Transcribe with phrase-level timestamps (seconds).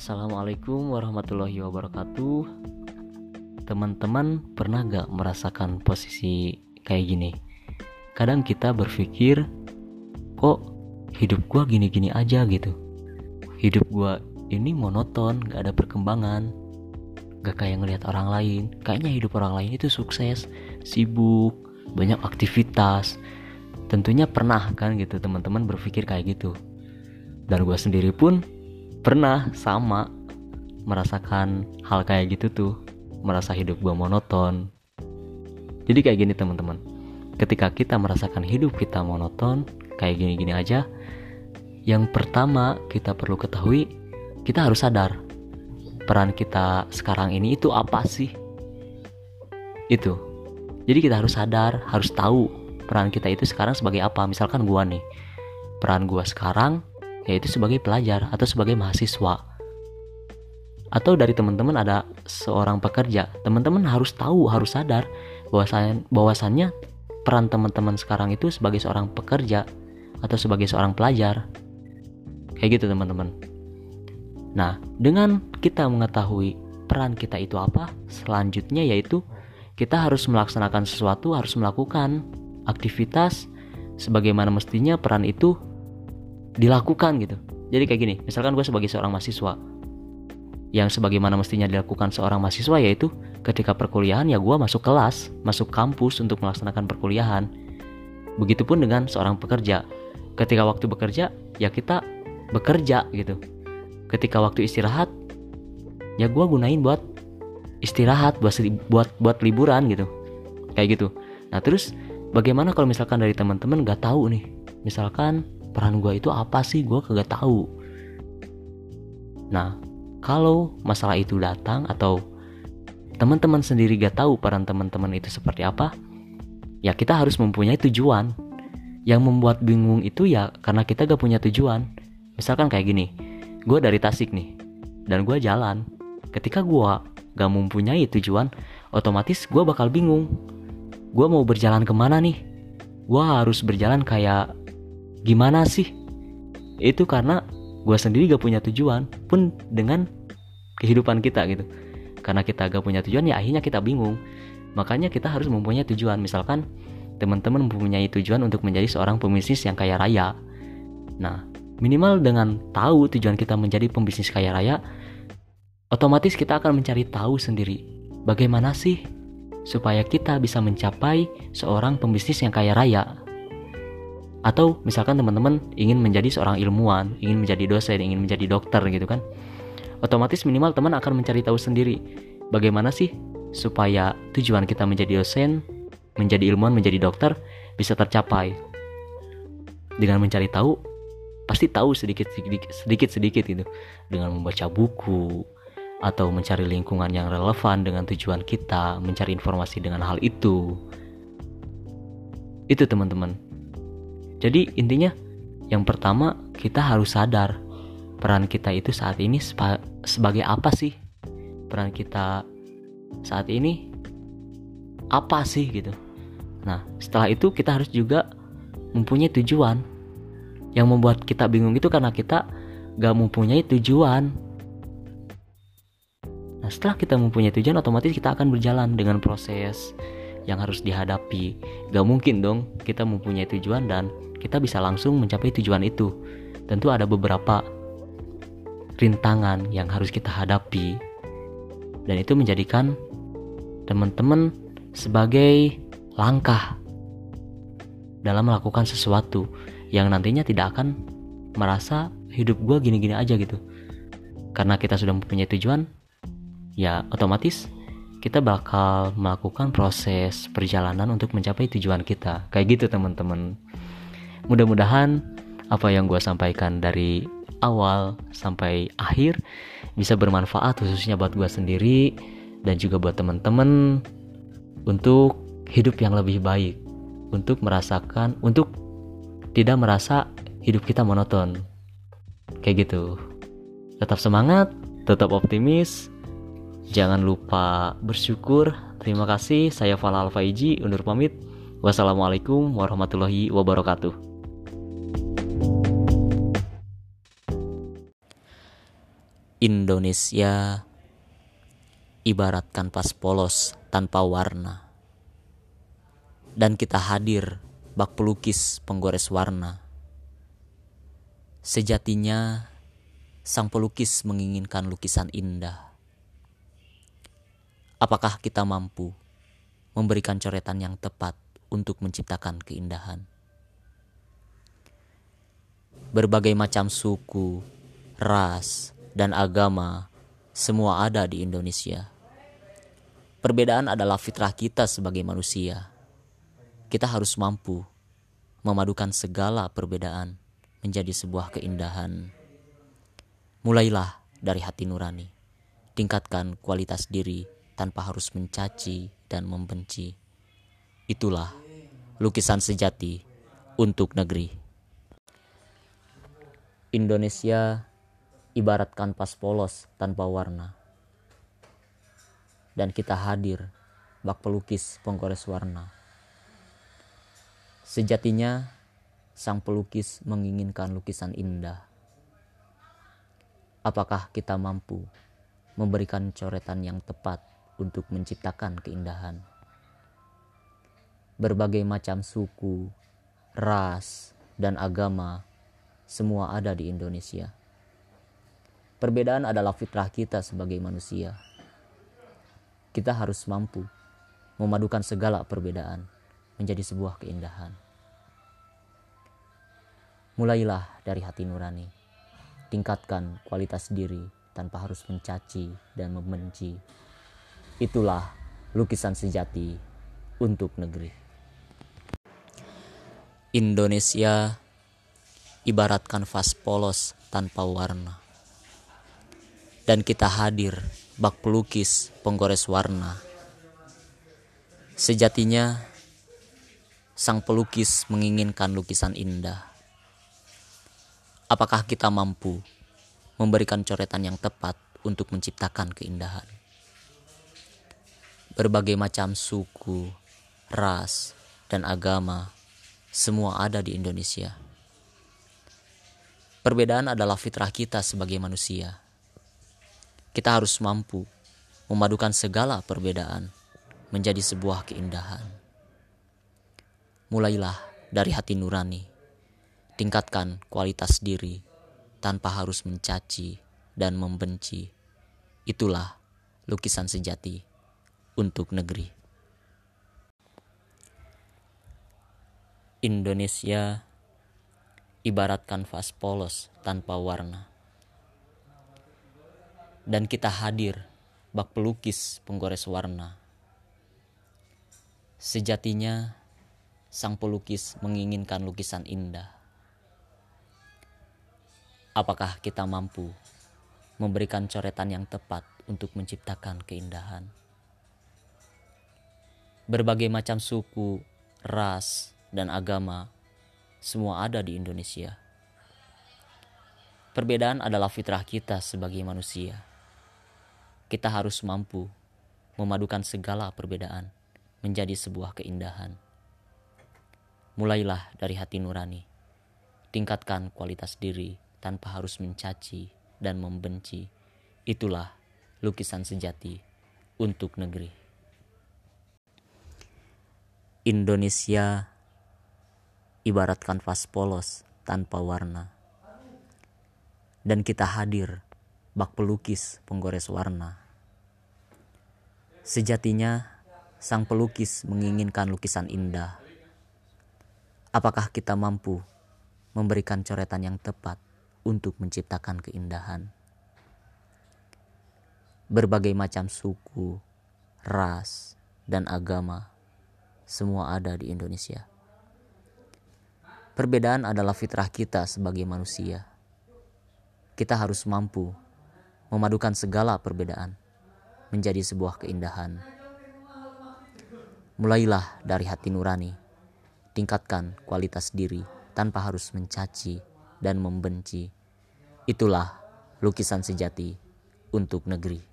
[0.00, 2.48] Assalamualaikum warahmatullahi wabarakatuh.
[3.68, 7.30] Teman-teman pernah gak merasakan posisi kayak gini?
[8.16, 9.44] Kadang kita berpikir
[10.40, 10.58] Kok
[11.20, 12.72] hidup gua gini-gini aja gitu?
[13.60, 16.48] Hidup gua ini monoton, gak ada perkembangan
[17.44, 18.62] Gak kayak ngelihat orang lain.
[18.80, 20.48] Kayaknya hidup orang lain itu sukses,
[20.80, 21.52] sibuk,
[21.92, 23.20] banyak aktivitas.
[23.92, 26.56] Tentunya pernah kan gitu teman-teman berpikir kayak gitu.
[27.52, 28.59] Dan gue sendiri pun
[29.00, 30.08] pernah sama
[30.84, 32.72] merasakan hal kayak gitu tuh
[33.24, 34.68] merasa hidup gue monoton.
[35.88, 36.76] Jadi kayak gini teman-teman.
[37.40, 39.64] Ketika kita merasakan hidup kita monoton
[39.96, 40.84] kayak gini-gini aja
[41.88, 43.88] yang pertama kita perlu ketahui
[44.44, 45.16] kita harus sadar
[46.04, 48.28] peran kita sekarang ini itu apa sih?
[49.88, 50.20] Itu.
[50.84, 52.52] Jadi kita harus sadar harus tahu
[52.84, 54.28] peran kita itu sekarang sebagai apa.
[54.28, 55.00] Misalkan gua nih
[55.80, 56.84] peran gua sekarang
[57.30, 59.46] yaitu sebagai pelajar atau sebagai mahasiswa.
[60.90, 65.06] Atau dari teman-teman ada seorang pekerja, teman-teman harus tahu, harus sadar
[65.54, 66.74] bahwasannya, bahwasannya
[67.22, 69.62] peran teman-teman sekarang itu sebagai seorang pekerja
[70.18, 71.46] atau sebagai seorang pelajar.
[72.58, 73.30] Kayak gitu teman-teman.
[74.58, 76.58] Nah, dengan kita mengetahui
[76.90, 79.22] peran kita itu apa, selanjutnya yaitu
[79.78, 82.26] kita harus melaksanakan sesuatu, harus melakukan
[82.66, 83.46] aktivitas
[83.94, 85.54] sebagaimana mestinya peran itu
[86.56, 87.36] dilakukan gitu.
[87.70, 89.54] Jadi kayak gini misalkan gue sebagai seorang mahasiswa
[90.70, 93.10] yang sebagaimana mestinya dilakukan seorang mahasiswa yaitu
[93.42, 97.46] ketika perkuliahan ya gue masuk kelas masuk kampus untuk melaksanakan perkuliahan.
[98.38, 99.84] Begitupun dengan seorang pekerja.
[100.38, 102.00] Ketika waktu bekerja ya kita
[102.54, 103.38] bekerja gitu.
[104.10, 105.10] Ketika waktu istirahat
[106.18, 107.02] ya gue gunain buat
[107.82, 108.54] istirahat buat
[108.90, 110.06] buat buat liburan gitu.
[110.74, 111.06] Kayak gitu.
[111.50, 111.94] Nah terus
[112.30, 114.46] bagaimana kalau misalkan dari teman-teman gak tahu nih?
[114.86, 116.82] Misalkan peran gue itu apa sih?
[116.82, 117.66] Gue kagak tahu.
[119.50, 119.76] Nah
[120.20, 122.20] kalau masalah itu datang atau
[123.16, 125.92] teman-teman sendiri gak tahu peran teman-teman itu seperti apa
[126.80, 128.32] ya kita harus mempunyai tujuan.
[129.08, 131.88] Yang membuat bingung itu ya karena kita gak punya tujuan.
[132.36, 133.06] Misalkan kayak gini
[133.64, 134.56] gue dari Tasik nih
[135.08, 135.88] dan gue jalan.
[136.30, 136.92] Ketika gue
[137.34, 138.52] gak mempunyai tujuan
[138.92, 140.28] otomatis gue bakal bingung.
[141.10, 142.38] Gue mau berjalan ke mana nih?
[143.10, 144.54] Gue harus berjalan kayak
[145.26, 145.92] gimana sih?
[146.80, 147.44] Itu karena
[147.84, 150.08] gue sendiri gak punya tujuan pun dengan
[150.80, 151.64] kehidupan kita gitu.
[152.20, 154.16] Karena kita gak punya tujuan ya akhirnya kita bingung.
[154.76, 156.20] Makanya kita harus mempunyai tujuan.
[156.20, 156.64] Misalkan
[157.20, 160.32] teman-teman mempunyai tujuan untuk menjadi seorang pembisnis yang kaya raya.
[161.20, 161.44] Nah
[161.80, 164.84] minimal dengan tahu tujuan kita menjadi pembisnis kaya raya
[165.88, 167.84] otomatis kita akan mencari tahu sendiri.
[168.24, 169.00] Bagaimana sih
[169.64, 173.20] supaya kita bisa mencapai seorang pembisnis yang kaya raya
[174.40, 179.20] atau misalkan teman-teman ingin menjadi seorang ilmuwan, ingin menjadi dosen, ingin menjadi dokter gitu kan.
[180.00, 182.00] Otomatis minimal teman akan mencari tahu sendiri
[182.48, 183.12] bagaimana sih
[183.52, 185.60] supaya tujuan kita menjadi dosen,
[186.16, 187.36] menjadi ilmuwan, menjadi dokter
[187.76, 188.56] bisa tercapai.
[190.00, 190.80] Dengan mencari tahu
[191.44, 193.64] pasti tahu sedikit sedikit sedikit sedikit gitu
[194.08, 195.44] dengan membaca buku
[196.00, 200.80] atau mencari lingkungan yang relevan dengan tujuan kita, mencari informasi dengan hal itu.
[202.72, 203.49] Itu teman-teman
[204.40, 205.12] jadi intinya
[205.68, 207.60] yang pertama kita harus sadar
[208.20, 209.40] peran kita itu saat ini
[210.04, 210.92] sebagai apa sih?
[211.72, 212.44] Peran kita
[213.24, 213.88] saat ini
[215.08, 215.90] apa sih gitu.
[216.68, 218.28] Nah, setelah itu kita harus juga
[218.92, 219.80] mempunyai tujuan.
[220.70, 222.46] Yang membuat kita bingung itu karena kita
[223.00, 224.30] gak mempunyai tujuan.
[226.62, 229.90] Nah, setelah kita mempunyai tujuan, otomatis kita akan berjalan dengan proses
[230.46, 231.58] yang harus dihadapi.
[231.90, 236.10] Gak mungkin dong kita mempunyai tujuan dan kita bisa langsung mencapai tujuan itu.
[236.64, 237.60] Tentu ada beberapa
[238.96, 240.96] rintangan yang harus kita hadapi.
[242.08, 242.96] Dan itu menjadikan
[243.84, 244.50] teman-teman
[244.96, 245.76] sebagai
[246.16, 246.80] langkah
[248.20, 249.48] dalam melakukan sesuatu
[249.92, 250.96] yang nantinya tidak akan
[251.56, 253.60] merasa hidup gue gini-gini aja gitu.
[254.56, 255.86] Karena kita sudah mempunyai tujuan,
[256.74, 257.70] ya otomatis
[258.20, 262.52] kita bakal melakukan proses perjalanan untuk mencapai tujuan kita.
[262.52, 263.56] Kayak gitu teman-teman.
[264.46, 265.20] Mudah-mudahan
[265.68, 267.26] apa yang gue sampaikan dari
[267.60, 269.38] awal sampai akhir
[269.94, 272.16] bisa bermanfaat khususnya buat gue sendiri
[272.64, 274.00] dan juga buat teman-teman
[274.88, 275.36] untuk
[275.70, 276.76] hidup yang lebih baik,
[277.30, 278.72] untuk merasakan, untuk
[279.52, 280.28] tidak merasa
[280.64, 281.60] hidup kita monoton.
[282.60, 283.16] Kayak gitu.
[284.02, 284.72] Tetap semangat,
[285.04, 286.10] tetap optimis.
[286.90, 288.74] Jangan lupa bersyukur.
[289.00, 289.70] Terima kasih.
[289.70, 291.32] Saya Fala Alfaiji undur pamit.
[291.80, 294.29] Wassalamualaikum warahmatullahi wabarakatuh.
[299.60, 300.88] Indonesia
[302.24, 304.88] ibarat kanvas polos tanpa warna.
[306.56, 307.60] Dan kita hadir
[307.92, 309.84] bak pelukis penggores warna.
[311.60, 312.72] Sejatinya
[313.44, 315.92] sang pelukis menginginkan lukisan indah.
[318.00, 319.12] Apakah kita mampu
[319.92, 321.36] memberikan coretan yang tepat
[321.68, 323.28] untuk menciptakan keindahan?
[326.16, 327.60] Berbagai macam suku,
[328.16, 330.10] ras, dan agama
[330.50, 332.10] semua ada di Indonesia.
[333.40, 335.88] Perbedaan adalah fitrah kita sebagai manusia.
[336.92, 337.80] Kita harus mampu
[338.60, 340.36] memadukan segala perbedaan
[340.84, 342.28] menjadi sebuah keindahan.
[343.64, 345.28] Mulailah dari hati nurani.
[345.96, 350.12] Tingkatkan kualitas diri tanpa harus mencaci dan membenci.
[351.08, 351.48] Itulah
[352.20, 353.24] lukisan sejati
[353.80, 354.52] untuk negeri.
[356.92, 357.89] Indonesia
[358.50, 360.74] ibarat kanvas polos tanpa warna.
[362.74, 363.70] Dan kita hadir
[364.26, 365.86] bak pelukis penggores warna.
[367.86, 368.70] Sejatinya
[369.34, 371.86] sang pelukis menginginkan lukisan indah.
[373.86, 375.06] Apakah kita mampu
[375.78, 377.40] memberikan coretan yang tepat
[377.78, 379.40] untuk menciptakan keindahan?
[381.40, 382.92] Berbagai macam suku,
[383.56, 385.40] ras, dan agama
[386.04, 387.59] semua ada di Indonesia
[389.00, 391.32] Perbedaan adalah fitrah kita sebagai manusia.
[392.92, 393.80] Kita harus mampu
[394.60, 396.04] memadukan segala perbedaan
[396.60, 397.72] menjadi sebuah keindahan.
[400.36, 401.88] Mulailah dari hati nurani.
[402.68, 404.20] Tingkatkan kualitas diri
[404.52, 406.76] tanpa harus mencaci dan membenci.
[407.80, 408.36] Itulah
[408.76, 409.80] lukisan sejati
[410.44, 411.08] untuk negeri.
[413.56, 414.60] Indonesia
[415.64, 418.19] ibarat kanvas polos tanpa warna
[419.88, 420.76] dan kita hadir
[421.20, 423.20] bak pelukis penggores warna.
[424.96, 425.80] Sejatinya
[427.16, 429.68] sang pelukis menginginkan lukisan indah.
[431.48, 432.60] Apakah kita mampu
[433.36, 436.46] memberikan coretan yang tepat untuk menciptakan keindahan?
[438.56, 440.08] Berbagai macam suku,
[440.68, 441.32] ras,
[441.68, 442.52] dan agama
[443.10, 444.54] semua ada di Indonesia.
[446.60, 449.09] Perbedaan adalah fitrah kita sebagai manusia
[450.30, 451.26] kita harus mampu
[451.90, 453.50] memadukan segala perbedaan
[454.14, 455.42] menjadi sebuah keindahan.
[457.34, 457.74] Mulailah
[458.10, 459.02] dari hati nurani,
[459.98, 461.62] tingkatkan kualitas diri
[462.22, 463.58] tanpa harus mencaci
[463.98, 464.90] dan membenci.
[465.66, 466.18] Itulah
[466.70, 467.62] lukisan sejati
[468.38, 469.10] untuk negeri.
[473.00, 474.04] Indonesia
[475.24, 477.69] ibarat kanvas polos tanpa warna
[480.08, 481.04] dan kita hadir
[481.50, 483.34] bak pelukis penggores warna.
[485.40, 486.36] Sejatinya
[487.10, 489.50] sang pelukis menginginkan lukisan indah.
[492.14, 493.34] Apakah kita mampu
[494.20, 497.48] memberikan coretan yang tepat untuk menciptakan keindahan?
[499.90, 501.18] Berbagai macam suku,
[501.66, 503.26] ras, dan agama
[503.98, 505.34] semua ada di Indonesia.
[507.34, 509.89] Perbedaan adalah fitrah kita sebagai manusia
[511.10, 512.06] kita harus mampu
[512.78, 514.30] memadukan segala perbedaan
[514.78, 516.14] menjadi sebuah keindahan.
[517.74, 519.26] Mulailah dari hati nurani,
[520.14, 523.10] tingkatkan kualitas diri tanpa harus mencaci
[523.42, 524.30] dan membenci.
[524.86, 525.34] Itulah
[525.82, 526.78] lukisan sejati
[527.42, 528.14] untuk negeri.
[531.02, 532.06] Indonesia
[533.42, 535.90] ibarat kanvas polos tanpa warna.
[537.66, 538.62] Dan kita hadir
[539.10, 541.02] bak pelukis penggores warna.
[542.86, 543.82] Sejatinya,
[544.22, 546.62] sang pelukis menginginkan lukisan indah.
[548.10, 549.22] Apakah kita mampu
[549.94, 551.38] memberikan coretan yang tepat
[551.82, 553.50] untuk menciptakan keindahan?
[555.90, 557.42] Berbagai macam suku,
[558.06, 558.78] ras,
[559.10, 559.90] dan agama
[560.70, 562.06] semua ada di Indonesia.
[563.98, 566.46] Perbedaan adalah fitrah kita sebagai manusia.
[567.74, 568.70] Kita harus mampu
[569.50, 570.94] memadukan segala perbedaan
[571.74, 573.02] menjadi sebuah keindahan.
[574.98, 576.54] Mulailah dari hati nurani,
[577.34, 578.82] tingkatkan kualitas diri
[579.14, 580.38] tanpa harus mencaci
[580.78, 581.70] dan membenci.
[582.46, 582.98] Itulah
[583.42, 584.34] lukisan sejati
[584.94, 585.69] untuk negeri.